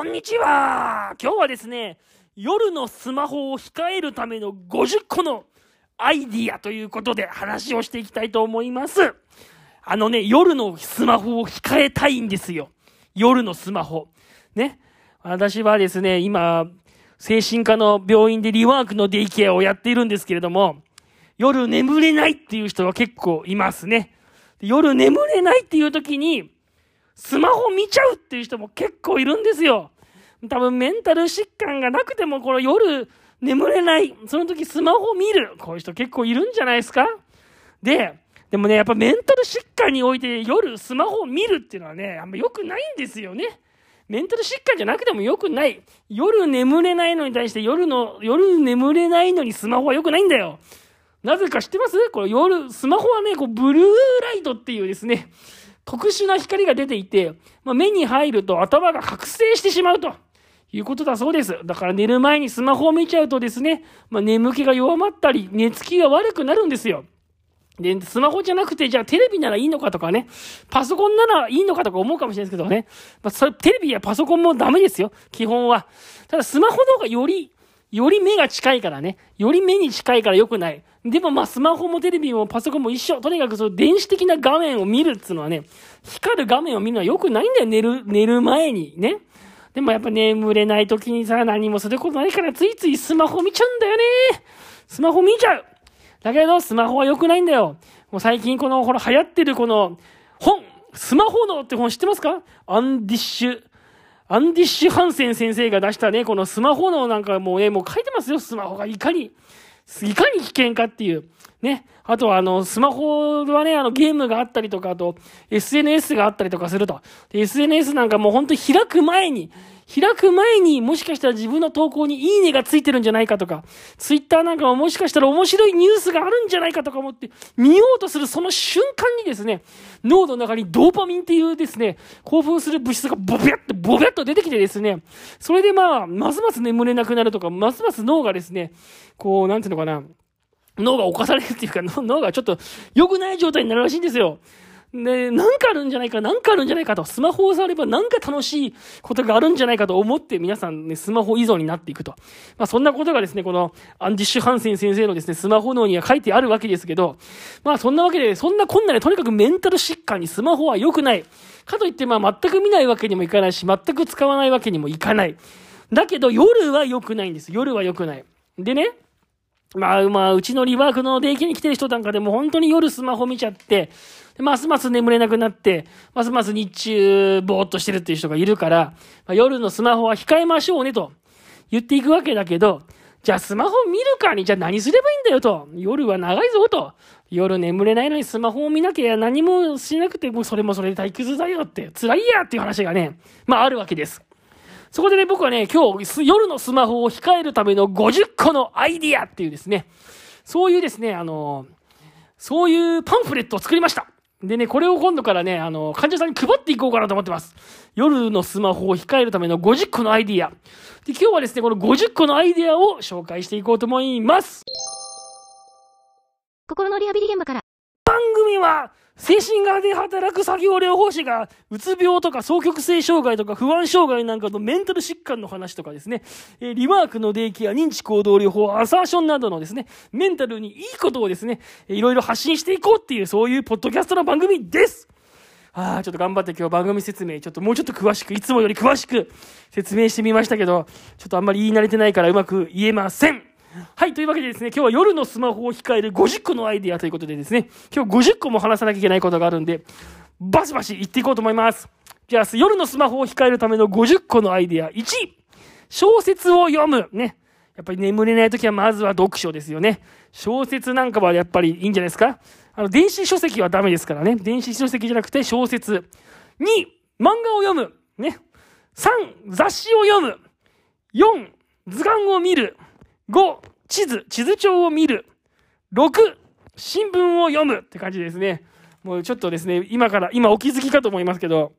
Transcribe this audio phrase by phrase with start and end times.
[0.00, 1.98] こんにちは今日はですね、
[2.34, 5.44] 夜のスマホを控えるための50個の
[5.98, 9.14] アイディアということで話をしていきたいと思います。
[9.84, 12.70] あのね、夜のスマホを控えたいんですよ。
[13.14, 14.08] 夜のスマホ。
[14.54, 14.80] ね。
[15.22, 16.64] 私はですね、今、
[17.18, 20.82] 精神科の病院でリワークのデイケアをやっているんですけれども、
[21.36, 24.14] 夜眠れないっていう人が結構いますね。
[24.62, 26.58] 夜眠れないっていう時に、
[27.14, 29.90] スマホ見ちゃうっていう人も結構いるんですよ。
[30.48, 33.08] 多分メンタル疾患がなくても、この夜
[33.40, 34.14] 眠れない。
[34.26, 35.54] その時スマホ見る。
[35.58, 37.06] こういう人結構いるんじゃないですか？
[37.82, 38.18] で、
[38.50, 43.60] でもね、やっぱメンタル疾患において夜スマホを見るっていうのはね、あんま良くないんですよね。
[44.08, 45.82] メンタル疾患じゃなくても良くない。
[46.08, 50.58] 夜眠れないのに対して夜の、夜眠れないのにスマホは良くないんだよ。
[51.22, 51.96] なぜか知ってます？
[52.10, 53.84] これ夜、スマホはね、こう、ブルー
[54.22, 55.30] ライトっていうですね、
[55.84, 57.32] 特殊な光が出ていて、
[57.64, 60.14] まあ、目に入ると頭が覚醒してしまうと。
[60.72, 61.58] いうことだそうです。
[61.64, 67.04] だから寝る前にスマホを見ちゃうとですね、まあ、眠気が弱まったり、寝つきが悪くなるんですよ。
[67.80, 70.28] で、スマホじゃなくて、じゃあテレビならいいのかとかね、
[70.68, 72.86] パソコンならいいのかとか思うかもしれないですけどね、
[73.22, 75.86] まあ、それテレビやパソコンもダメですよ、基本は。
[76.28, 77.50] ただスマホの方がより、
[77.90, 80.84] より目が近いからね、より目に近いから良くない。
[81.04, 83.20] でもまあスマホもテレビもパソコンも一緒。
[83.20, 85.62] とにかくその電子的な画面を見るっつうのはね、
[86.04, 89.18] 光る画面を見るのは良くないんだよ、寝る、寝る前にね。
[89.72, 94.02] でもやっぱ眠れない時にさ、何もすることないからついついスマホ見ちゃうんだよね。
[94.88, 95.64] スマホ見ちゃう。
[96.22, 97.76] だけどスマホは良くないんだよ。
[98.10, 99.98] もう最近この、ほら流行ってるこの
[100.38, 100.62] 本、
[100.92, 102.42] スマホ脳って本知ってますか？
[102.66, 103.62] アンディッシュ。
[104.28, 109.32] アンディッシュ・ハンセン先生が出したね、このスマホのなんかもうね、もう書いてますよ、スマホがいかに、
[110.02, 111.24] いかに危険かっていう。
[111.62, 111.84] ね。
[112.04, 115.16] あとは、あの、スマホはね、あの、ゲームがあったりとか、あと、
[115.50, 117.00] SNS があったりとかすると。
[117.32, 119.50] SNS なんかもう本当に開く前に、
[119.92, 123.64] 開く前にもしかしたら自分の投稿にいいねがついてるんじゃないかとか、
[123.98, 129.62] ツイッターなんかももしかしたら面白いニュースがあるんじゃないかとか思って見ようとするその瞬間にですね、
[130.04, 135.02] 脳の中にドーパミンっていうですね、興奮する物質がボビャッとボビャッと出てきてですね、
[135.40, 138.72] それでまあ、ますます眠れなくなるとか、ますます脳がですね、
[139.16, 140.02] こう、なんていうのかな、
[140.78, 142.58] 脳が侵されるっていうか、脳がちょっと
[142.94, 144.38] 良くない状態になるらしいんですよ。
[144.92, 152.16] で、なんかあるんじゃないか、なんかあるんじゃないかと、スマホを触ればなんか楽しいことがあるんじゃないかと思って皆さんね、スマホ依存になっていくと。
[152.58, 157.16] まあそんなことがですね、このアンディッシュ・ハンセン先生のですね、スマホ脳には書いてあるわけですけど、
[157.62, 161.24] まあそんなわけで、そんなこんなでとにかくメンタル疾患にスマホは良くない。
[161.66, 165.36] かといってまあ全く見ないわけにもいかないし、全く使わないわけにもいかない。
[165.92, 167.52] だけど夜は良くないんです。
[167.52, 168.24] 夜は良くない。
[168.58, 168.90] でね、
[169.74, 173.88] まあ、まあ、うちのリワークのデイケに来てる人なんかでも本当に夜スマホ見ちゃって、
[174.36, 178.94] でますます眠れなくなって、ますます日中ぼーっとしてるっていう人がいるから、
[179.26, 181.12] まあ、夜のスマホは控えましょうねと
[181.70, 182.82] 言っていくわけだけど、
[183.22, 185.68] じゃあスマホ見るかに、じゃあ何すればいいんだよと。
[185.74, 186.92] 夜は長いぞと。
[187.30, 194.22] 夜眠れないのにスマホを見なきゃ何もしなくてもそれもそれで退屈だよって、辛いやっていう話がね、まああるわけです。
[194.90, 199.86] そこでね、僕はね、今日、夜のスマホを控えるための50個のアイディアっていうですね、
[200.44, 201.66] そういうですね、あの、
[202.38, 204.08] そういうパンフレットを作りました。
[204.42, 207.54] でね、これを今度からね、あの、患者さんに配っていこうかなと思ってます。
[207.94, 210.48] 夜のスマホを控えるための50個のアイディア。
[211.04, 214.64] で、今日はですね、この50個のアイディアを紹介していこうと思います。
[216.66, 217.60] 心のリハビリ現場から。
[218.06, 226.22] 番組は、精神科で働く作業療法士が、うつ病とか双極性障害とか不安障害なんかのメンタル疾患の話とかですね、
[226.58, 235.06] えリワークのデイケア、認知行動療法、アサーションなどのですね、メンタルにいいことをですね、いろいろ発信していこうっていう、そういうポッドキャストの番組です。
[235.74, 239.30] ああ、ちょっと頑張って今日番組説明、ちょっともうちょっと詳しく、いつもより詳しく
[239.70, 240.86] 説明してみましたけど、
[241.18, 243.49] ちょっとあんまり言い慣れてないからうまく言えません。
[243.94, 249.84] はい、というわけでですね、今日は夜のスマホを控える50個のアイデアということでですね、今日50個も話さなきゃいけないことがあるんで、
[250.40, 251.88] バシバシ言っていこうと思います。
[252.26, 254.88] じゃあ、夜のスマホを控えるための50個のアイデア。
[254.88, 255.04] 1、
[255.88, 257.08] 小説を読む。
[257.12, 257.36] ね。
[257.76, 260.00] やっぱり眠れない時はまずは読書ですよね。
[260.32, 262.40] 小説なんかはやっぱりいいんじゃないですか。
[262.74, 264.36] あの、電子書籍はダメですからね。
[264.36, 266.08] 電子書籍じゃなくて小説。
[266.60, 266.66] 2、
[267.20, 267.92] 漫画を読む。
[268.18, 268.38] ね。
[268.96, 269.10] 3、
[269.48, 270.38] 雑誌を読む。
[271.14, 271.50] 4、
[271.88, 272.76] 図鑑を見る。
[273.30, 275.24] 5、地図、地図帳を見る。
[275.94, 276.10] 6、
[276.76, 278.64] 新聞を読むって感じですね。
[279.02, 281.72] もうちょっとですね、今から、今お気づきかと思いますけど、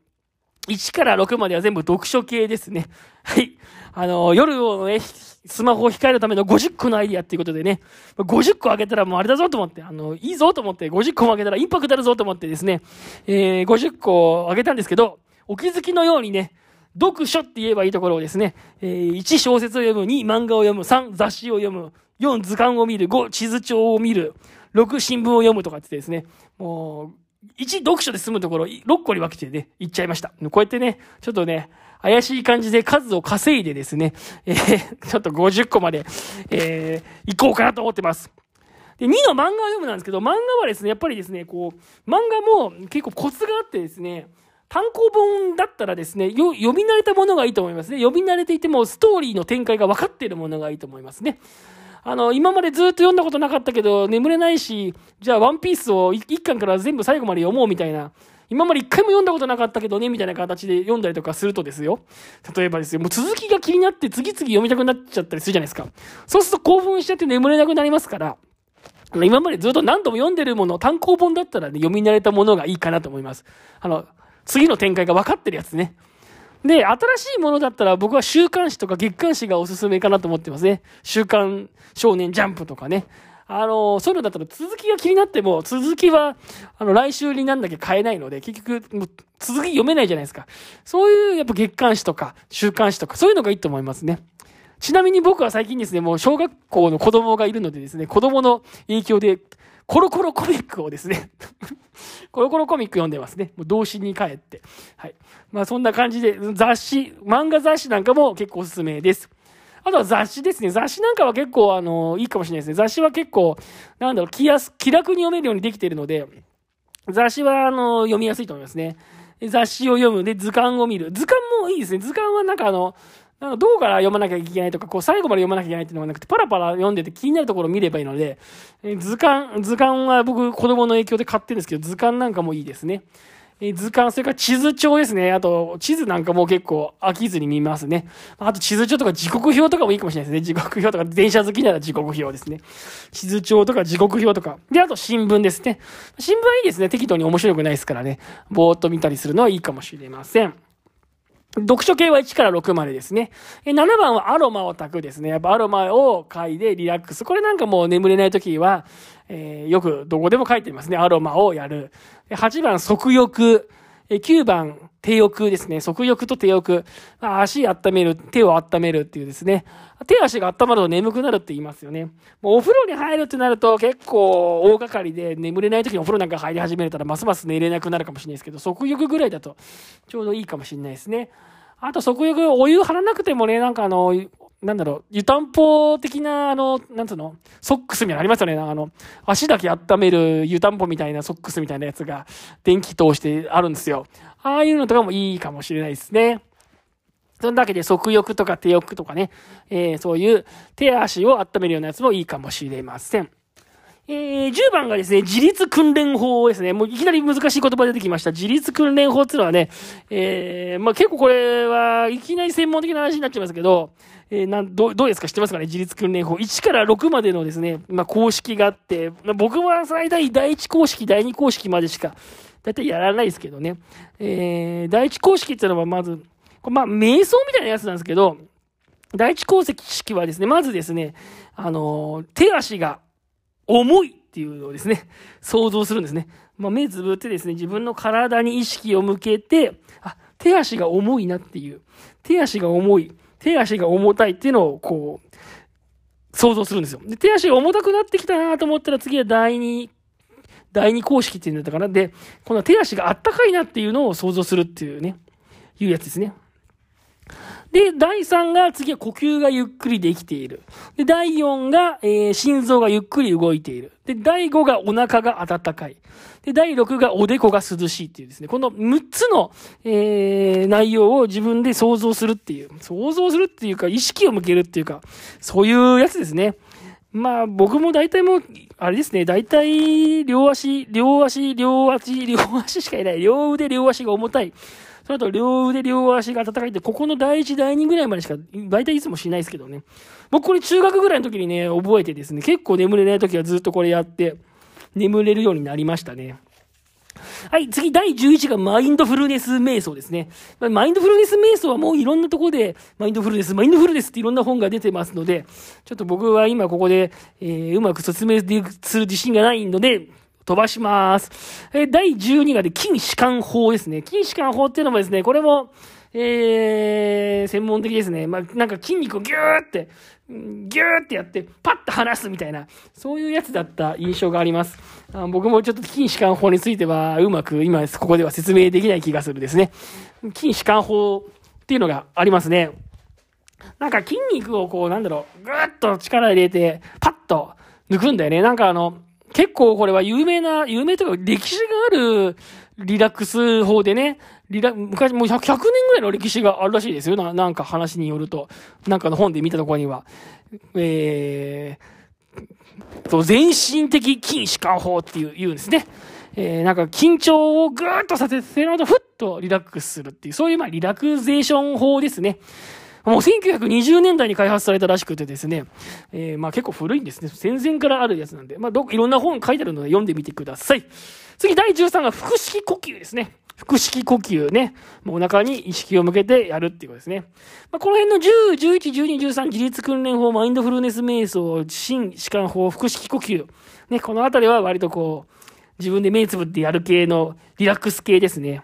[0.68, 2.86] 1から6までは全部読書系ですね。
[3.24, 3.57] はい。
[3.94, 7.81] あの、夜をね、スマホを控えるための50個のアイディアっていうことでね、
[8.18, 12.81] 50個あげたらもうあれだぞと思って、あの、いいぞと思って、50個もあげたらインパクトあるぞと思ってですね、
[13.25, 16.54] えー、50個あげたんですけど、お気づきのようにね、
[17.00, 24.36] 読書って言えばいいところをですね、えー、1小説を読む、2漫画を読む、3雑誌を読む、4図鑑を見る、5地図帳を見る、
[24.76, 26.26] 6新聞を読むとかってですね、
[26.58, 27.22] もう、
[27.58, 30.30] 1読書で済むところ、6個に分けてね、行っちゃいました。
[30.30, 31.70] こうやってね、ちょっとね、
[32.02, 34.14] 怪しい感じで数を稼いでですね、
[34.46, 36.06] えー、ちょっと50個まで、
[36.50, 38.32] えー、行こうかなと思ってます。
[38.98, 44.28] で、2の漫画を読むなんですけど、漫画はですね、やっぱりですね、こう、漫画も結構コツがあってですね、
[44.71, 47.97] 単行本だったらですね、読み慣れたものがいいと思いますね。
[47.97, 51.41] 読み慣れていても、ストーリーの展開が分かっているものがいいと思いますね。
[52.06, 58.13] あの、今までずっと読んだことなかったけど、眠れないし、じゃあワンピースを1巻から全部最後まで読もうみたいな、
[58.50, 62.00] 今まで一回も読んだことなかったけどね、みたいな形で読んだりとかするとですよ。
[62.56, 65.85] 例えばですよ、もう続きが気になって次々読みたくなっちゃったりするじゃないですか。
[66.25, 68.38] そうすると興奮しちゃって眠れなくなりますから、
[69.21, 73.44] 今までずっと何度も読んでるもの、単行本だったらね、読み慣れたものがいいかなと思います。
[73.81, 74.06] あの、
[74.46, 75.96] 次の展開が分かってるやつね。
[76.64, 80.82] で、新しいものだったら僕は週刊誌とか月刊誌がおすすめかなと思ってますね。
[81.04, 83.06] 週刊少年ジャンプとかね。
[83.48, 86.38] あの、そういうのだったら続きが気になっても、続きは、
[86.78, 89.10] あの、来週になんだけ買えないので、結局、もう
[89.40, 90.48] 続き読めないじゃないですか。
[90.86, 94.20] そういう、やっぱ月刊誌とか、週刊誌とか、そういうのがいいと思いますね。
[94.80, 99.40] ちなみに僕は最近ですね、もう小学校の子供がいるのでですね、子供の影響で、
[99.86, 101.31] コロコロコミックをですね
[102.31, 103.51] コロコロコミック読んでますね。
[103.57, 104.62] もう童心に帰って。
[104.98, 105.16] はい。
[105.51, 109.30] まあそんな感じで、雑誌、漫画雑誌なんかも結構おすすめです。
[109.83, 110.69] あとは雑誌ですね。
[110.69, 112.74] 雑誌なんかは結構、あの、いいかもしれないですね。
[112.75, 113.57] 雑誌は結構、
[114.00, 116.28] なんだろう、気やす、気楽に読めるようにできているので、
[117.10, 118.95] 雑誌は、あの、読みやすいと思いますね。
[119.44, 120.24] 雑誌を読む。
[120.24, 121.12] で、図鑑を見る。
[121.12, 122.00] 図鑑もいいですね。
[122.00, 122.95] 図鑑はなんかあの、
[123.42, 128.38] なんかどうから読まなきゃいけないとか、こう最後まで読まなきゃいけないっていうのがなくて、パラパラ読んでて気になるところを見ればいいので、
[128.84, 133.02] え図鑑、図鑑は僕子供の影響で買ってるんですけど、図鑑なんかもいいですね。
[133.60, 135.32] え図鑑、それから地図帳ですね。
[135.32, 138.08] あと、地図なんかも結構飽きずに見ますね。
[138.38, 140.46] あと、地図帳とか時刻表とかもいいかもしれないですね。
[140.46, 142.60] 時刻表とか、電車好きなら時刻表ですね。
[143.12, 144.58] 地図帳とか時刻表とか。
[144.70, 145.80] で、あと、新聞ですね。
[146.20, 146.90] 新聞はいいですね。
[146.90, 148.20] 適当に面白くないですからね。
[148.52, 150.54] ぼーっと見たりするのはいいかもしれません。
[151.59, 153.30] 読書系は1から6までですね。
[153.65, 155.30] 7番はアロマを炊くですね。
[155.30, 157.25] やっぱアロマを嗅いでリラックス。
[157.25, 158.86] これなんかもう眠れない時は、
[159.27, 160.95] えー、よくどこでも書いていますね。
[160.95, 161.92] アロマをやる。
[162.30, 163.69] 8番、足浴。
[164.19, 165.80] 9番、手浴ですね。
[165.80, 166.84] 足浴と手浴。
[167.19, 169.63] 足温める、手を温めるっていうですね。
[170.06, 172.06] 手足が温まると眠くなるって言いますよね。
[172.42, 179.56] もうお風呂に入るってなると結構大掛かりで眠れない時にお風呂なんか入り始めたらますます寝れなくなるかもしれないですけど、足浴ぐらいだと
[180.08, 181.30] ちょうどいいかもしれないですね。
[181.81, 184.13] あと、足浴、お湯張らなくてもね、なんかあの、
[184.62, 188.57] なんだろう、湯たんぽ的な、あの、なんつうの、ソックスみたいなのありますよね。
[188.57, 188.92] あの、
[189.25, 192.28] 足だけ温める湯たんぽみたいなソックスみたいなやつが、
[192.63, 194.06] 電気通してあるんですよ。
[194.44, 196.42] ああいうのとかもいいかもしれないですね。
[197.42, 199.31] そのだけで足浴とか手浴とかね、
[199.72, 200.45] えー、そういう
[200.75, 203.31] 手足を温めるようなやつもいいかもしれません。
[204.07, 206.74] えー、10番がですね、自立訓練法ですね。
[206.74, 208.31] もういきなり難しい言葉出てきました。
[208.31, 209.69] 自立訓練法っていうのはね、
[210.09, 213.92] えー、まあ結構これはいきなり専門的な話になっちゃいますけど、
[214.30, 215.27] えー、なんどどうですか？
[215.27, 215.65] 知ってますかね？
[215.65, 216.36] 自立訓練法。
[216.36, 222.15] 1から6までのですね、まあ公式があって、まあ、僕は最大第1公式、第2公式までしか、
[222.63, 223.77] だいたいやらないですけどね。
[224.19, 226.21] えー、第1公式っていうのはまず、
[226.68, 228.38] まあ瞑想みたいなやつなんですけど、
[229.16, 231.14] 第一公式はですね、まずですね、
[231.56, 232.99] あのー、手足が
[233.71, 235.07] 重いっていうのをですね、
[235.42, 236.28] 想像するんですね。
[236.57, 241.81] まあ、目つぶってですね、自分の体に意識を向けて、あ、手足が重いなっていう、
[242.23, 247.01] 手足が重い、手足が重たいっていうのをこう、想像するんですよ。
[247.06, 249.90] で、手足が重たくなってきたなと思ったら次は第二、
[250.71, 251.90] 第二公式っていうんだったかな。
[251.90, 252.13] で、
[252.45, 255.18] この手足があったかいなっていうのを想像するっていうね、
[255.80, 256.33] いうやつですね。
[257.71, 260.61] で、第3が次は呼吸がゆっくりできている。
[260.97, 263.94] で、第4が、えー、心臓がゆっくり動いている。
[264.06, 265.95] で、第5がお腹が温かい。
[266.44, 269.51] で、第6がおでこが涼しいっていうですね、この6つの、
[269.85, 275.01] えー、内容を自分で想像するっていう、想像するっていうか、意識を向けるっていうか、
[275.40, 276.56] そういうやつですね。
[277.13, 278.44] まあ、僕も大体もう、
[278.78, 283.21] あれですね、大体、両足、両足、両足、両足しかいない。
[283.21, 284.54] 両腕、両足が重たい。
[285.11, 288.35] その後、両腕、両足が温かいって、ここの第1、第2ぐらいまでしか、
[288.69, 289.83] 大体いつもしないですけどね。
[290.30, 294.37] 僕これ中学ぐらいの時にね、覚えてですね、結構眠れない時はずっとこれやって、
[294.95, 296.37] 眠れるようになりましたね。
[297.49, 300.30] はい、次、第11がマインドフルネス瞑想ですね。
[300.59, 305.45] マインドフルネス瞑想はもういろんなところで、マインドフルネス、マインドフルネスっていろんな本が出てますので、
[305.83, 308.39] ちょっと僕は今ここで、えー、うまく説明
[308.81, 310.07] する自信がないので、
[310.45, 311.69] 飛ばします。
[311.74, 314.02] え第12がで、金士官法ですね。
[314.02, 315.71] 金士官法っていうのもですね、これも、
[316.14, 318.28] えね、専門的ですね。
[318.28, 319.90] まあ、なんか筋肉をギューって、
[320.30, 324.78] ギューってやって、パッと離すみたいな、そういうやつだった印象があります。
[325.14, 329.71] あ僕もちょっと筋弛緩法については、うまく今、ここでは説明できない気がするですね。
[330.36, 332.71] 筋弛緩法っていうのがありますね。
[333.80, 337.54] なんか筋肉をこう、なんだろう、ぐーっと力入れて、パッと
[337.90, 338.42] 抜くんだよね。
[338.42, 338.98] なんかあの、
[339.33, 342.35] 結構これは有名な、有名というか歴史がある
[342.78, 344.18] リラックス法でね、
[344.50, 347.16] リラ、昔もう 100, 100年ぐらいの歴史があるらしいですよ。
[347.16, 348.50] ななんか話によると。
[348.88, 350.06] なんかの本で見たところには。
[350.76, 355.85] えー、そう、全身的筋弛緩法っていう、言うんですね。
[356.35, 362.40] えー、なんか緊張をぐーっとさせて、のとふっとリラックスするっていう、そういうまあリラクゼーション法ですね。
[363.06, 365.66] もう1920年代に開発されたらしくてですね、
[366.12, 367.30] えー、まあ結構古いんですね。
[367.30, 370.86] 戦前からあるやつなんで、まあど、いろんな本書いてあるので読んでみてください。
[371.38, 373.36] 次、第13が腹式呼吸ですね。
[373.58, 374.74] 腹式呼吸ね。
[375.04, 377.26] もうお腹に意識を向けてやるっていうことですね。
[377.72, 383.46] まあ、この辺の10、11、12、13、自律訓練法、マインドフルネス瞑想、心、弛緩法、腹式呼吸。
[383.90, 385.34] ね、このあたりは割とこう、
[385.80, 388.64] 自分で目つぶってやる系のリラックス系ですね。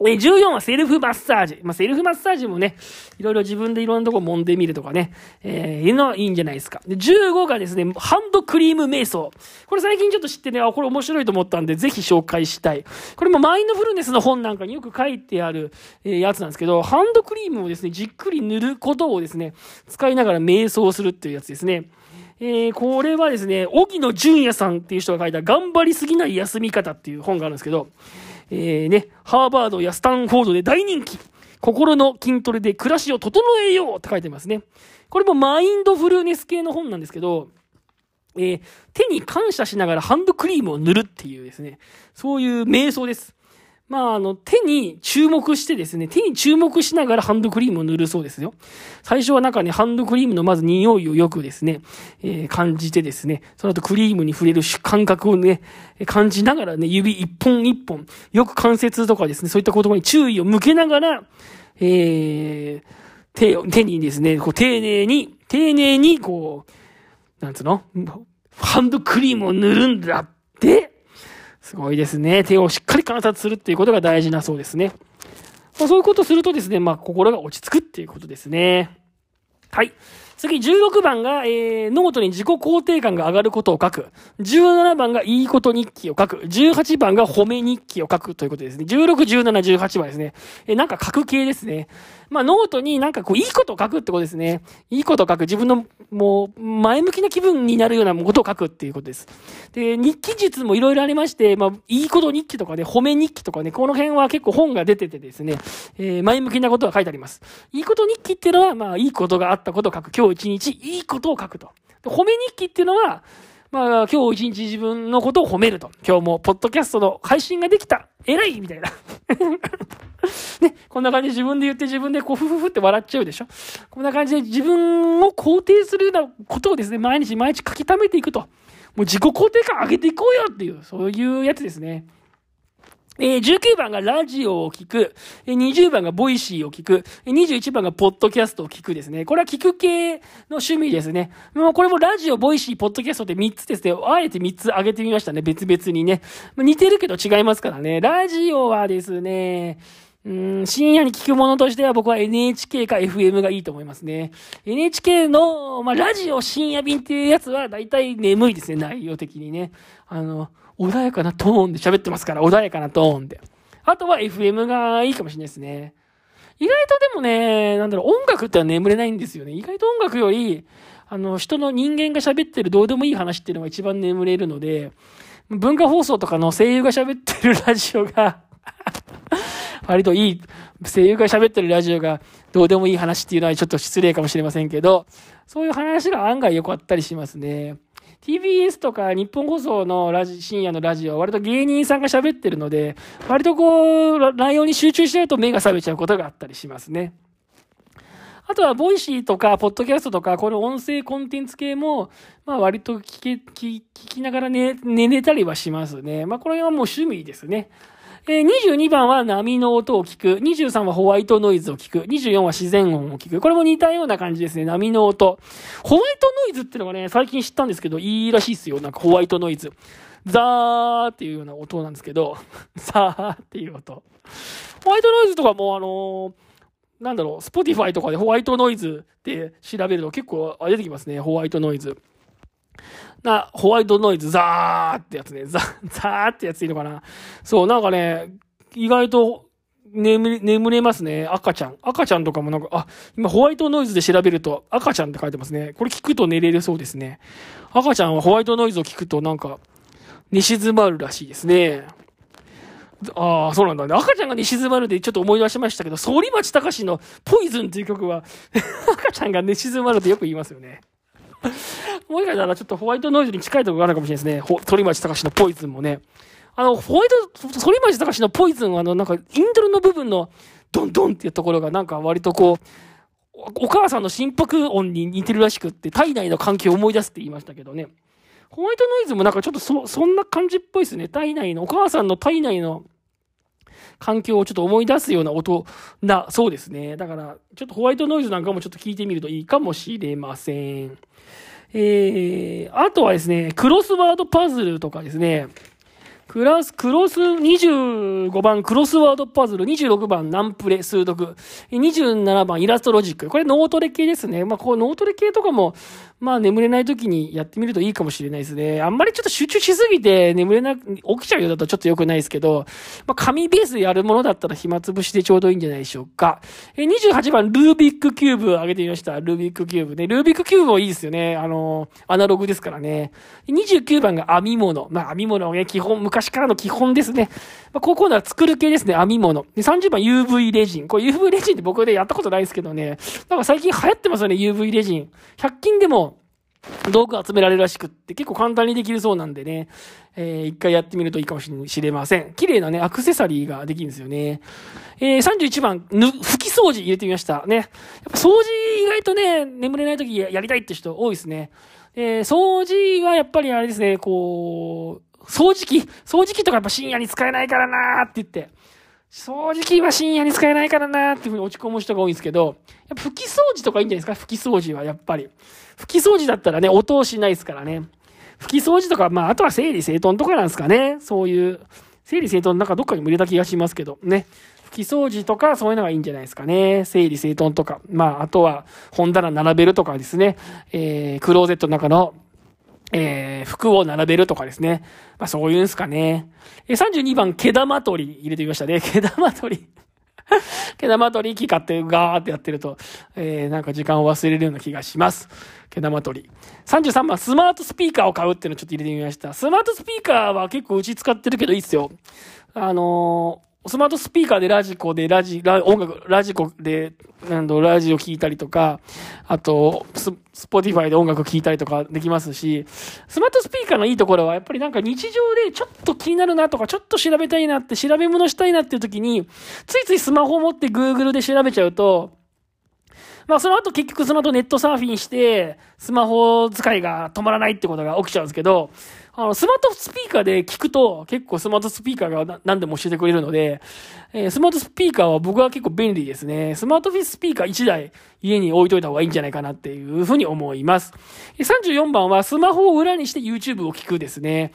[0.00, 1.60] え、14はセルフマッサージ。
[1.62, 2.76] まあ、セルフマッサージもね、
[3.18, 6.82] いろいろ自分でいろんなとこ揉んでみるとかね、えー、いうのはいいんじゃないですか。
[6.86, 9.30] で、15がですね、ハンドクリーム瞑想。
[9.66, 12.84] これ最近ちょっと知ってね、あ、これ面白いと思ったんで、ぜひ紹介したい。
[13.14, 15.72] これもマインドフルネスの本なんかによく書いてある、
[16.02, 19.54] えー、やつなんですけど、ハンドクリームをですね、じっくり塗ることをですね、
[19.86, 21.84] 使いながら瞑想するっていうやつですね。
[22.40, 27.88] えー、これはですね、荻野淳也さんっていう人が書いた頑張りすぎない休み方っていう本があるんですけど、
[28.50, 31.18] えー、ね、ハーバードやスタンフォードで大人気。
[31.60, 34.60] 心の筋トレで暮らしを整えようって書いてますね。
[35.08, 37.48] これもマインドフルネス系の本なんですけど、
[38.36, 38.60] えー、
[38.92, 41.78] 手に感謝しながらハンドクリームを塗るっていうですね、
[42.14, 43.34] そういう瞑想です。
[43.94, 48.52] まあ、あの、手に注目してですね、手に注目しながらハンドクリームを塗るそうですよ。
[49.04, 51.80] 最初はなんかね、ハンドクリームのまず匂いをよくですね、
[52.20, 55.60] えー、感じてですね、その後クリームに触れる感覚をね、
[56.06, 61.22] 感じながらね、指一本一本、よく関節とかですね、そういった言葉に注意を向けながら、
[61.78, 66.66] えー、手を、手にですね、こう丁寧に、丁寧にこ
[67.40, 67.84] う、なんつうの？
[68.56, 70.93] ハンドクリームを塗るんだって、
[71.74, 72.44] すごいですね。
[72.44, 74.92] 手をしっかり観察するっていうことが大事なそうですね。
[75.80, 78.96] まあ、そういうことするとですね、まあ、心が落ち着くっていうことですね。
[79.72, 79.92] はい。
[80.36, 84.08] 次、16番が、えー、ノートに自己肯定感が上がることを書く。
[84.40, 86.36] 17番がいいこと日記を書く。
[86.38, 88.84] 18番が褒め日記を書くということですね。
[88.84, 90.34] 16、17、18番ですね。
[90.66, 91.88] えー、なんか書く系ですね。
[92.30, 94.62] まあ、ノートになんかこう、いいことを書くってことですね。
[94.90, 95.40] いいことを書く。
[95.42, 99.28] 自分の、もう、前向きな気分になるようなことを書くっていうことです。
[99.72, 105.58] で、日記術もいろいろありまして、まあ、いいこと日記とかね、褒め日記とかね、この辺は結構本が出ててですね、
[105.96, 107.40] えー、前向きなことが書いてあります。
[107.72, 110.10] いいこと日記っていうのは、まあ、いいことがあったことを書く。
[110.24, 111.70] 今日一日いいことを書くと。
[112.04, 113.22] 褒め日記っていうのは、
[113.70, 115.90] まあ、今日一日自分のことを褒めると。
[116.06, 118.08] 今日もポッドキャストの配信ができた。
[118.24, 118.90] 偉いみたいな。
[120.62, 123.46] ね、こんな感じで自分で言って自分でこう、ふふふって笑っちゃうでしょ
[123.90, 128.40] こんな感じで自分を肯定するようなことをですね、毎日毎日書き溜めていくと。
[128.40, 132.06] もう自己肯定感上げていこうよっていう、そういうやつですね。
[133.18, 135.14] えー、19番がラジオを聞く。
[135.46, 137.04] え、20番が Voicy を聞く。
[137.24, 139.24] え、21番がポッドキャストを聞くですね。
[139.24, 140.22] これは聞く系の
[140.56, 141.30] 趣味ですね。
[141.54, 143.94] もうこれもラジオ、 Voicy、ポッドキャストって3つですね。
[144.04, 145.42] あえて3つ上げてみましたね。
[145.42, 146.22] 別々にね。
[146.56, 148.00] 似てるけど違いますからね。
[148.00, 149.78] ラジオはですね、
[150.24, 154.32] うん、深夜に聞くものとしては僕は NHK か FM がいいと思いますね。
[154.64, 159.70] NHK の、まあ、ラジオ深夜便っていうやつは大体眠いですね、内容的にね。
[160.08, 163.40] あの、穏やかなトーンで喋ってますから、穏やかなトーンで。
[163.84, 165.94] あとは FM がいいかもしれないですね。
[166.58, 169.52] 意外とでもね、なんだろう、音楽っては眠れないんですよね。
[169.52, 170.64] 意外と音楽より、
[171.08, 174.92] あの、人の人間が喋ってるどうでもいい話っていうのが一番眠れるので、
[175.50, 178.40] 文化放送とかの声優が喋ってるラジオが
[179.86, 180.40] 割といい、
[180.84, 182.20] 声優が喋ってるラジオが
[182.52, 185.06] どうでもいい話っていうのはちょっと失礼かもしれませんけど、
[185.46, 187.76] そういう話が案外良かったりしますね。
[188.26, 192.96] TBS とかニッポン放送のラジ深夜のラジオは割と芸人さんが喋ってるので、
[193.28, 197.12] 割とこう、内容に集中しないと目が覚めちゃうことがあったりしますね。
[198.46, 202.10] あとは、 Voicy とか、ポッドキャストとか、この音声コンテンツ系も、
[202.46, 206.24] まあ割と聞き、聞きながら寝、寝れたりはしますね。
[206.24, 207.68] まあこれはもう趣味ですね。
[208.26, 210.40] えー、22番は波の音を聞く。
[210.42, 211.98] 23はホワイトノイズを聞く。
[211.98, 213.38] 24は自然音を聞く。
[213.38, 214.64] これも似たような感じですね。
[214.64, 215.38] 波の音。
[215.82, 218.80] ホワイトノイズってのがね、最近知ったんですけど、いいらしいっすよ。
[218.80, 219.70] なんかホワイトノイズ。
[220.24, 222.38] ザーっていうような音なんですけど、
[222.76, 224.02] ザーっていう音。
[224.82, 226.32] ホワイトノイズとかもあのー
[227.00, 231.98] なんだろう、 Spotify とかでホワイトノイズって調べると結構出てきますね、ホワイトノイズ。
[233.24, 235.46] な、ホワイトノイズ、ザーってやつね。
[235.46, 237.02] ザ、ザーってやついいのかな。
[237.42, 238.34] そう、なんかね、
[238.74, 239.46] 意外と
[239.94, 241.26] 眠れ、眠れますね。
[241.26, 241.76] 赤ちゃん。
[241.82, 245.72] 赤ちゃんとかもなんか、あ、今ホワイトノイズで調べると赤ちゃんって書いてますね。
[245.72, 247.18] これ聞くと寝れるそうですね。
[247.72, 249.58] 赤ちゃんはホワイトノイズを聞くとなんか、
[250.30, 251.86] 寝静まるらしいですね。
[253.14, 253.94] ああ、そうなんだね。
[253.94, 258.24] 赤ちゃんが寝静まるでちょっと思い出しましたけど、反町隆史のポイズンっていう曲は
[258.92, 260.80] 赤ちゃんが寝静まるってよく言いますよね。
[262.08, 264.58] もしかしたらちょっとホワイトノイズに近いところがあるかもしれないですね。
[264.66, 266.00] 反町隆のポイズンもね。
[266.56, 270.30] あの、ホワイト、反町隆のポイズンは、あの、なんか、イントロの部分の、
[270.70, 272.66] ドンドンっていうところが、なんか割とこう、
[273.56, 277.88] お母さんの心拍音に似てるらしくって、体内の環境を思い出すって言いましたけどね。
[278.50, 281.08] ホワイトノイズもなんかちょっとそ、そんな感じっぽいですね。
[281.08, 282.84] 体内の、お母さんの体内の
[283.98, 285.66] 環境をちょっと思い出すような音
[286.02, 286.96] な、そうですね。
[286.96, 290.52] だから、ちょっとホワイトノイズなんかもちょっと聞いてみるといいかもしれませ
[290.86, 290.98] ん。
[291.76, 295.48] えー、あとはですね、クロスワードパズルとかですね、
[296.28, 301.36] クラス、クロス25番クロスワードパズル、26番ナンプレ数読、
[301.70, 303.28] 27番イラストロジック。
[303.28, 304.44] これ脳トレ系ですね。
[304.44, 305.74] まあ、こう脳トレ系とかも、
[306.20, 308.80] まあ眠れない時にやってみるといいかもしれないですね。
[308.80, 310.82] あんまりちょっと集中しすぎて眠れな、起
[311.20, 312.64] きちゃうようだとちょっと良くないですけど、
[313.06, 316.40] まあ紙ベースでやるものだったら暇つぶしでちょうどいいんじゃないでしょうか。
[316.76, 319.20] え、28番ルービックキューブ上げてみました。
[319.20, 320.06] ルービックキューブね。
[320.06, 321.36] ルービックキューブもいいですよね。
[321.36, 323.12] あの、アナログですからね。
[323.48, 324.88] 29番が編み物。
[324.90, 327.28] まあ編み物ね、基本、昔からの基本ですね。
[327.72, 328.94] まあ、ここなら作る系ですね。
[328.94, 329.44] 編み物。
[329.56, 330.86] で、30番 UV レジン。
[330.86, 332.98] これ UV レジンって僕でやったことないですけどね。
[333.28, 335.10] なんか最近流行ってますよね、UV レジン。
[335.38, 336.18] 100均でも、
[336.90, 339.68] 道具集められるらしくって、結構簡単にできるそうなんでね、
[340.16, 342.32] えー、一回やってみるといいかもしれません。
[342.34, 344.40] 綺麗なね、アクセサリーができるんですよね。
[345.00, 347.44] えー、31番、ぬ、拭き掃除入れてみました。
[347.46, 347.56] ね。
[347.56, 347.66] やっ
[348.04, 348.44] ぱ掃除
[348.82, 351.50] 意外とね、眠れない時やりたいって人多いですね。
[351.96, 358.48] えー、掃除はやっぱりあれですね、こう、掃除機、掃除機とかやっぱ深夜に使えないからなーって言って、
[359.10, 362.56] 掃除機は深夜に使えないからなーっていうふうに落ち込む人が多いんですけど、
[362.88, 364.24] やっぱ拭き掃除とかいいんじゃないですか？
[364.24, 365.28] 拭き掃除はやっぱり。
[365.76, 367.82] 拭き掃除だったらね、音をしないですからね。
[368.40, 370.98] 拭き掃除とか、まあ、あとは整理整頓とかなんですかね。
[371.00, 371.60] そういう、
[372.04, 374.26] 整理整頓なんかどっかにも入れた気がしますけど、ね。
[374.70, 376.84] 拭き掃除とかそういうのがいいんじゃないですかね。
[376.84, 377.80] 整理整頓とか。
[377.88, 380.36] まあ、あとは本棚並べるとかですね。
[380.72, 382.14] えー、クローゼットの中の
[382.96, 384.82] えー、服を並べるとかですね。
[385.18, 386.30] まあそういうんすかね。
[386.68, 388.78] え32番、毛玉取り入れてみましたね。
[388.80, 389.66] 毛玉取り。
[390.78, 392.78] 毛玉取り機買ってガーってやってると、
[393.16, 395.28] えー、なんか時間を忘れるような気がします。
[395.70, 396.30] 毛玉取り。
[396.66, 399.34] 33番、スマートスピーカーを買うっていうのをちょっと入れてみました。
[399.34, 401.90] スマートスピーカーは結構うち使ってるけどいいっすよ。
[402.54, 406.92] あのースマートスピーカーでラジコでラジ、ラ音楽、ラジコで、
[407.30, 408.78] なんだラジオ聴いたりとか、
[409.26, 412.66] あと、ス、 Spotify で音楽聴いたりとかできますし、
[413.08, 419.26] スマートスピーカーのいいところは、やっぱりなんか日常でちょっと気になるなとか、ちょっと調べたいなって、調べ物したいなっていう時に、
[419.66, 422.18] ついついスマホを持って Google で調べちゃうと、
[423.26, 428.70] まあその後結局その後ネットサーフィンして、スマホ使いが止まらないってことが起きちゃうんですけど、
[429.16, 433.60] あの、スマートスピーカーで聞くと、結構スマートスピーカーが何でも教えてくれるので、
[434.12, 436.56] えー、スマートスピーカーは僕は結構便利ですね。
[436.56, 440.92] スマートフィスピーカー1台家に置いといた方がいいんじゃないかなっていうふうに思います。
[441.38, 444.52] 34番はスマホを裏にして YouTube を聞くですね。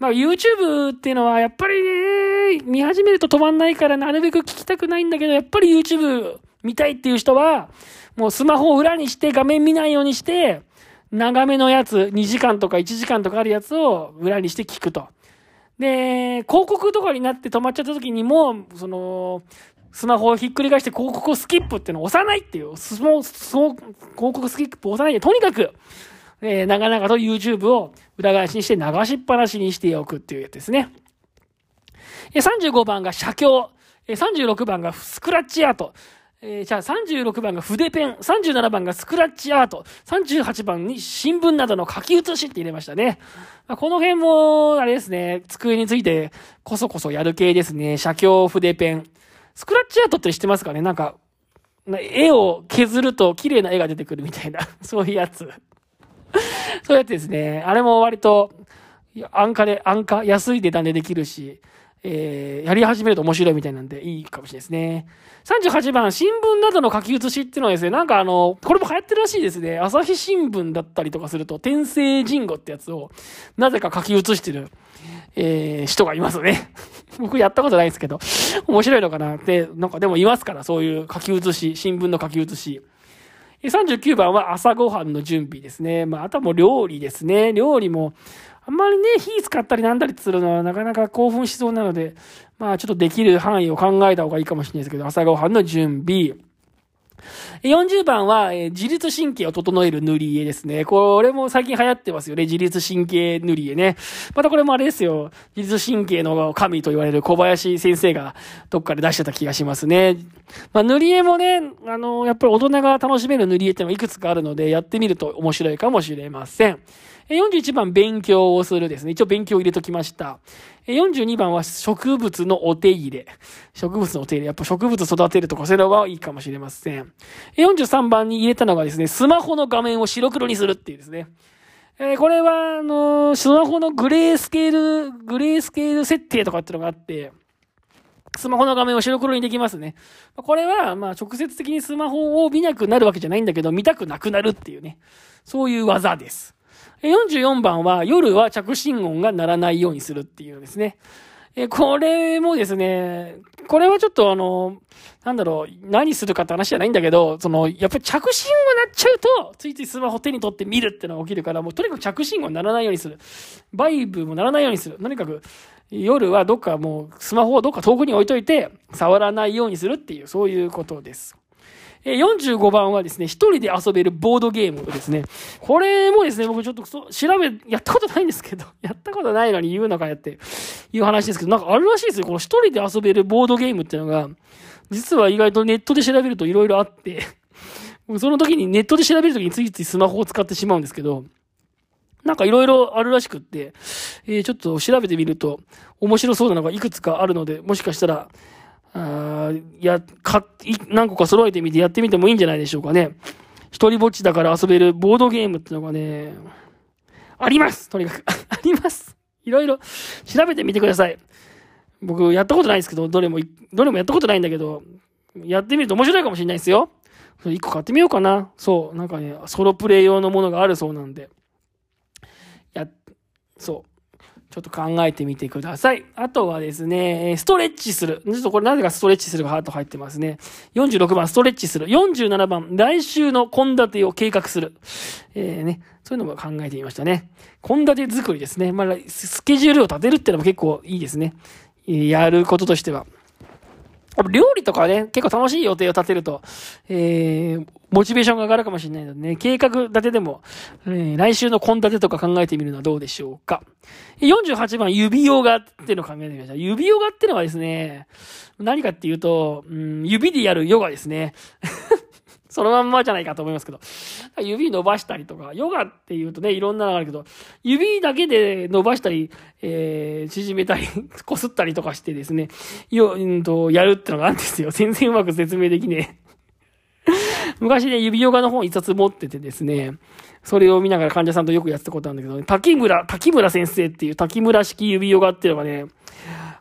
[0.00, 7.68] まあ YouTube っていうのはやっぱりね、見始めると止まんないからなるべく聞きたくないんだけど、やっぱり YouTube 見たいっていう人は、
[8.16, 10.62] もうスマホを裏にして画面見ないようにして、
[11.10, 15.08] 長めのやつ、2時間とか1時間とかあるやつを裏にして聞くと。
[15.78, 19.42] で、広告とかになって止まっちゃった時にも、その、
[19.92, 25.72] スマホをひっくり返して広告をスキップっていうのを押さないっていう、スモそう、広告スキップを押さないで、とにかく、
[26.42, 30.92] えー、長々と YouTube を裏返しにして流しっぱなしにしておくっていうやつですね。
[32.34, 33.70] 35番が写経。
[34.08, 35.92] 36番がスクラッチアート。
[36.42, 43.18] えー、じゃあ36番が筆ペン、37番がスクラッチアート、38番に新聞などの書き写しって入れましたね。
[43.68, 47.98] まあ、この辺も、あれですね、机についてこそこそやる系ですね。
[47.98, 49.06] 写経、筆ペン。
[49.54, 50.80] スクラッチアートって知ってますかね？
[50.80, 51.16] なんか、
[51.86, 55.46] 絵を削ると綺麗な絵が出てくるみたいな、 そういうやつ。
[56.84, 57.62] そういうやつですね。
[57.66, 58.50] あれも割と、
[59.30, 61.60] 安価で、安価、安い値段でできるし、
[62.02, 65.06] えー、やり始めると面白いみたいなんでいいかもしれないですね。
[65.44, 69.78] 38番、新聞などの書き写しっていうのはですね、なんかあの、これも流行ってるらしいですね。
[69.78, 73.10] 朝日新聞だったりとかすると、天聖人語ってやつを、
[73.56, 74.70] なぜか書き写してる、
[75.36, 76.72] えー、人がいますね。
[77.18, 78.18] 僕やったことないですけど、
[78.66, 82.82] 面白いのかなって、なんかでもいますから、そういう書き写し、新聞の書き写し。
[83.68, 86.06] 39番は朝ごはんの準備ですね。
[86.06, 87.52] まあ、あとはもう料理ですね。
[87.52, 88.14] 料理も、
[88.66, 92.14] あんまりね、火使ったりなんだりするのはなかなか興奮しそうなので、
[92.58, 96.34] まあちょっとできる範囲を考えた方がいいかもしれないですけど、朝ごはんの準備。
[97.62, 100.84] 40番は、えー、自律神経を整える塗り絵ですね。
[100.84, 102.44] これも最近流行ってますよね。
[102.44, 103.96] 自律神経塗り絵ね。
[104.34, 105.30] またこれもあれですよ。
[105.56, 108.34] 自律神経の神と言われる小林先生が
[108.70, 110.16] どっかで出してた気がしますね。
[110.72, 116.78] まあ、塗り絵もね、あのー、やっぱり大人が楽しめる塗り絵ってのがいくつかあるので、やってみると面白いかもしれません。
[117.30, 119.12] 41番、勉強をするですね。
[119.12, 120.40] 一応勉強を入れときました。
[120.86, 123.26] 42番は植物のお手入れ。
[123.72, 124.46] 植物のお手入れ。
[124.46, 127.12] やっぱ植物育てるとか、それはいいかもしれません。
[127.56, 131.28] 43番に入れたのがですね、スマホの画面を白黒にするっていうですね。
[132.00, 137.30] えー、これは、あのー、スマホのグレースケール、グレースケール設定とかってのがあって、
[138.36, 139.94] スマホの画面を白黒にできますね。
[140.34, 144.98] これは、まあ、直接的にスマホを見なくなるわけじゃないんだけど、見たくなくなるっていうね。
[145.44, 146.56] そういう技です。
[147.02, 150.96] 44番は夜は着信音が鳴らないようにするっていうですね。
[151.56, 153.36] え、これもですね、
[153.66, 154.80] これはちょっとあの、
[155.24, 163.18] なんだろう、何するかって話じゃないんだけど、その、やっぱり着信音が鳴っちゃうと、ついついスマホ手に取って見るってのが起きるから、もうとにかく着信音鳴らないようにする。
[163.72, 164.96] バイブも鳴らないようにする。
[164.96, 165.42] とにかく、
[165.90, 171.36] 夜はどっかもう、スマホをどっか遠くに置いといて、触らないようにするっていう、そういうことです。
[172.04, 175.24] え45番はですね、一人で遊べるボードゲームですね。
[175.60, 180.38] これもですね、僕ちょっと調べ、やったことないんですけど、 やったことないのに言うのかやって
[180.92, 182.26] いう話ですけど、なんかあるらしいですよ。
[182.26, 184.28] この一人で遊べるボードゲームっていうのが、
[184.90, 187.22] 実は意外とネットで調べると色々あって
[188.18, 191.24] その時にネットで調べる時についついスマホを使ってしまうんですけど、
[192.24, 193.72] なんかいろいろあるらしくって、
[194.26, 195.60] えー、ちょっと調べてみると
[196.00, 198.28] 面白そうなのがいくつかあるので、もしかしたら、
[198.92, 200.44] あや、か、
[200.88, 203.16] 何個か揃えてみてやってみてもいいんじゃないでしょうかね。
[203.70, 206.34] 一人ぼっちだから遊べるボードゲームってのがね、
[207.38, 209.78] ありますとにかく ありますいろいろ
[210.24, 211.18] 調べてみてください。
[212.02, 213.38] 僕、やったことないですけど、どれも、
[213.72, 214.82] どれもやったことないんだけど、
[215.36, 216.90] やってみると面白いかもしれないですよ。
[217.44, 218.50] 一個買ってみようかな。
[218.56, 221.30] そう、なんかね、ソロプレイ用のものがあるそうなんで。
[222.74, 222.86] や、
[223.58, 223.89] そう。
[224.50, 226.04] ちょっと考えてみてください。
[226.16, 228.20] あとはですね、ストレッチする。
[228.24, 230.38] ちょっとこれなぜかストレッチするがハート入ってますね。
[230.74, 231.86] 46番、ストレッチする。
[231.86, 234.74] 47番、来週の献立を計画する。
[235.36, 237.30] えー、ね、そういうのも考えてみましたね。
[237.62, 238.72] 献立作りですね。
[238.72, 241.34] まあ、スケジュールを立てるっていうのも結構いいですね。
[241.86, 243.06] やることとしては。
[244.30, 246.42] 料理とかね、結構楽しい予定を立てると、
[246.88, 250.42] えー、モチベーションが上がるかもしれないのでね、計画立てでも、
[250.86, 253.62] えー、来週の献立とか考えてみるのはどうでしょうか。
[254.20, 256.54] 48番、指ヨガっていうのを考えてみました。
[256.54, 258.06] 指ヨガっていうのはですね、
[258.58, 261.34] 何かっていうと、うん、指でやるヨガですね。
[262.50, 263.80] そのまんまじゃないかと思いますけど。
[264.42, 267.24] 指伸ばしたりとか、ヨガって言うとね、いろんなのがあるけど、
[267.62, 269.30] 指だけで伸ばしたり、
[269.62, 270.86] えー、縮めたり、
[271.24, 272.48] こすったりとかしてですね、
[272.90, 274.70] よ、うんと、やるってのがあるんですよ。
[274.70, 276.30] 全然うまく説明できねえ。
[277.60, 279.94] 昔ね、指ヨガの本一冊持っててですね、
[280.42, 285.86] それを見ながら患者さんとよくやってたことあるんだけど、ね滝村、滝村先生っていう滝村式指ヨガっていうのがね、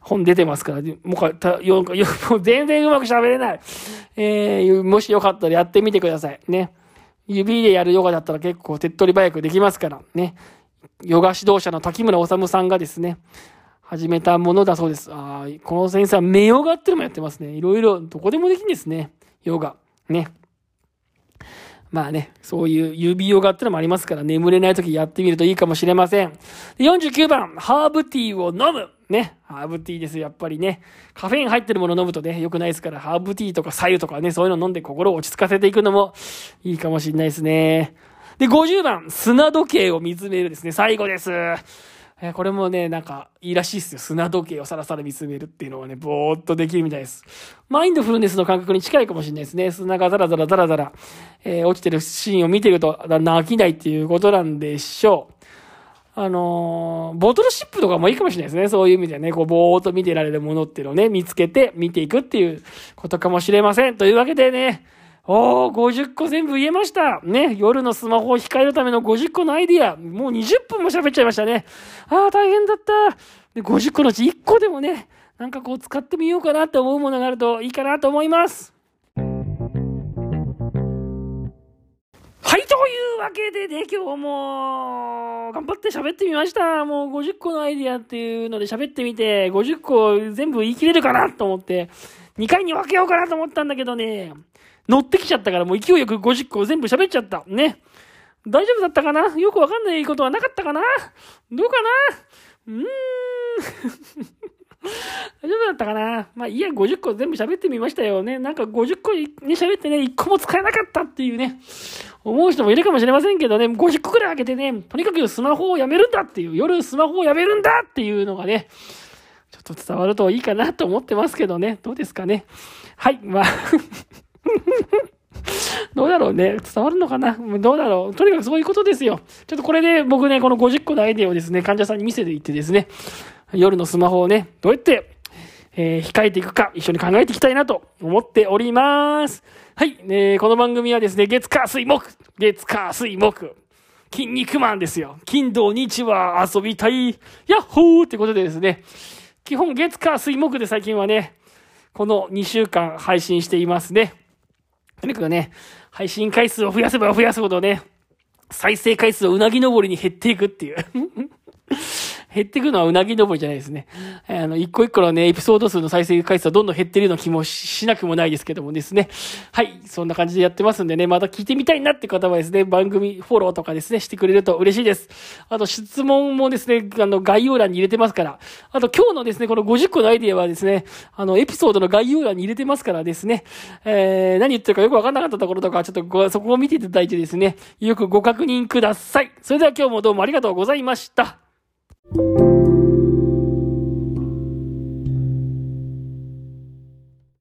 [0.09, 3.59] 本出てますから、もうか、た、よ、よ、もう全然うまく喋れない。
[4.17, 6.39] えー、もしよかったらやってみてください。
[6.47, 6.71] ね。
[7.27, 10.33] 指でやるヨガだったら結構手っ取り早くできますから、ね。
[11.03, 13.17] ヨガ指導者の滝村治さんがですね、
[13.81, 15.11] 始めたものだそうです。
[15.13, 17.49] ああ、この先生は目ヨガってのもやってますね。
[17.49, 19.11] いろいろ、どこでもできるんですね。
[19.43, 19.75] ヨガ。
[20.09, 20.27] ね。
[21.91, 26.33] まあね、そういう指ヨガってのもありますから、眠れない時やってみるといいかもしれません。
[26.77, 28.89] 49番、ハーブティーを飲む。
[29.09, 30.81] ね、ハーブティーです、やっぱりね。
[31.15, 36.13] カフェイン入ってるもの飲むとね、良くないですから、ハーブティーとか左右とかね、そういうの飲んで心を落ち着かせていくのも
[36.63, 37.95] いいかもしれないですね。
[38.37, 40.71] で、50番、砂時計を見つめるですね。
[40.71, 41.31] 最後です。
[42.21, 43.99] えこれもね、なんか、いいらしいですよ。
[43.99, 47.23] 砂時計をさらさら見つめるっていうのはね、ぼーっとできるみたいです。
[47.69, 49.71] マインドフルネスの感覚に近いかもしれないですね。
[49.71, 50.91] 砂がザラザラザラザラ、
[51.45, 55.39] えー、落ちてるシーンを見てると、だんだん飽きないっていうことなんでしょう。
[56.15, 58.67] あのー、ボトルシップとかもいいかもしれないですね。
[58.67, 62.61] そういう意味でね、こう、ぼーっと見てられるものっていうのをね、見つけて見ていくっていう
[62.97, 63.95] ことかもしれません。
[63.95, 64.83] というわけでね、
[65.31, 67.21] おー、50個全部言えました。
[67.23, 69.95] ね、夜のスマホを控えるための50個のアイディア。
[69.95, 71.65] もう20分も喋っちゃいましたね。
[72.07, 73.15] あー、大変だった。
[73.53, 78.73] で、50個のうち1個でもね、なんかこう使ってみようかなって思うものがあるといいかなと思います。
[79.15, 79.27] はい、
[82.63, 86.85] というわけでね、今日も、頑張って喋ってみました。
[86.85, 91.87] もう50個のアイディアっていうので喋ってみて、50個全部言い切れるかなと思って、
[92.39, 94.33] 2回に分けようかなと思ったんだけどね、
[94.89, 97.43] 乗ってきちゃったからもう勢いよく50個全部喋っちゃった。
[97.47, 97.81] ね。
[98.47, 99.37] 大丈夫だったかな？
[99.37, 100.81] よくわかんないことはなかったかな？
[101.51, 101.89] どうかな？
[102.67, 102.85] うーん。
[105.43, 106.29] 大丈夫だったかな？
[106.33, 108.39] まあいや、50個全部喋ってみましたよね。
[108.39, 111.59] なんか50個に喋ってね、1個も使えなかったっていうね、
[112.23, 118.69] 思う人もいるかもしれませんけどね、50個くらい開けてね、とにかくスマホをやめるんだっていう、夜スマホをやめるんだっていうのがね、
[119.51, 121.77] ちょっと伝わるといいかなと思ってますけどね。
[121.83, 122.45] どうですかね？
[122.95, 123.45] はい、まあ
[125.95, 126.57] どうだろうね。
[126.73, 127.37] 伝わるのかな？
[127.59, 128.15] どうだろう？
[128.15, 129.21] とにかくそういうことですよ。
[129.47, 132.87] ちょっとこれで僕ね、この50個のアイデアをですね、患者さんに見せていってですね、
[133.53, 135.09] 夜のスマホをね、どうやって、
[135.75, 139.43] えー、控えていくか、一緒に考えていきたいなと思っております。
[139.75, 142.05] はい、えー、この番組はですね、月火水木、
[142.37, 143.55] 月火水木、
[144.11, 145.17] 筋肉マンですよ。
[145.25, 147.09] 金土日は遊びたい、
[147.47, 148.83] ヤッホーってことでですね、
[149.43, 151.35] 基本月火水木で最近はね、
[151.93, 154.13] この2週間配信していますね。
[155.01, 155.51] とにかくね、
[155.91, 157.81] 配信回数を増やせば増やすほどね、
[158.51, 160.77] 再生回数をうなぎ登りに減っていくっていう。
[162.33, 163.87] 減っていくのはうなぎ登りじゃないですね。
[164.27, 169.09] あの、一個一個のね、エピソード数の再生回数はどんどん減ってるような気もしなくもないですけどもですね。
[169.51, 169.79] はい。
[169.85, 175.09] そんな感じでやってますんでね、また聞いてみたいなって方はですね、番組フォローとかですね、してくれると嬉しいです。
[175.49, 178.39] あと、質問もですね、あの、概要欄に入れてますから。
[178.71, 183.43] あと、今日のですね、この50個のアイディアはですね、あの、エピソードの概要欄に入れてますからですね、
[183.85, 189.31] えー、何言ってるかよくわかんなかったところとか、ちょっとご、そこを見ていただいてですね、よくご確認ください。
[189.41, 191.48] それでは今日もどうもありがとうございました。
[192.15, 192.58] Thank you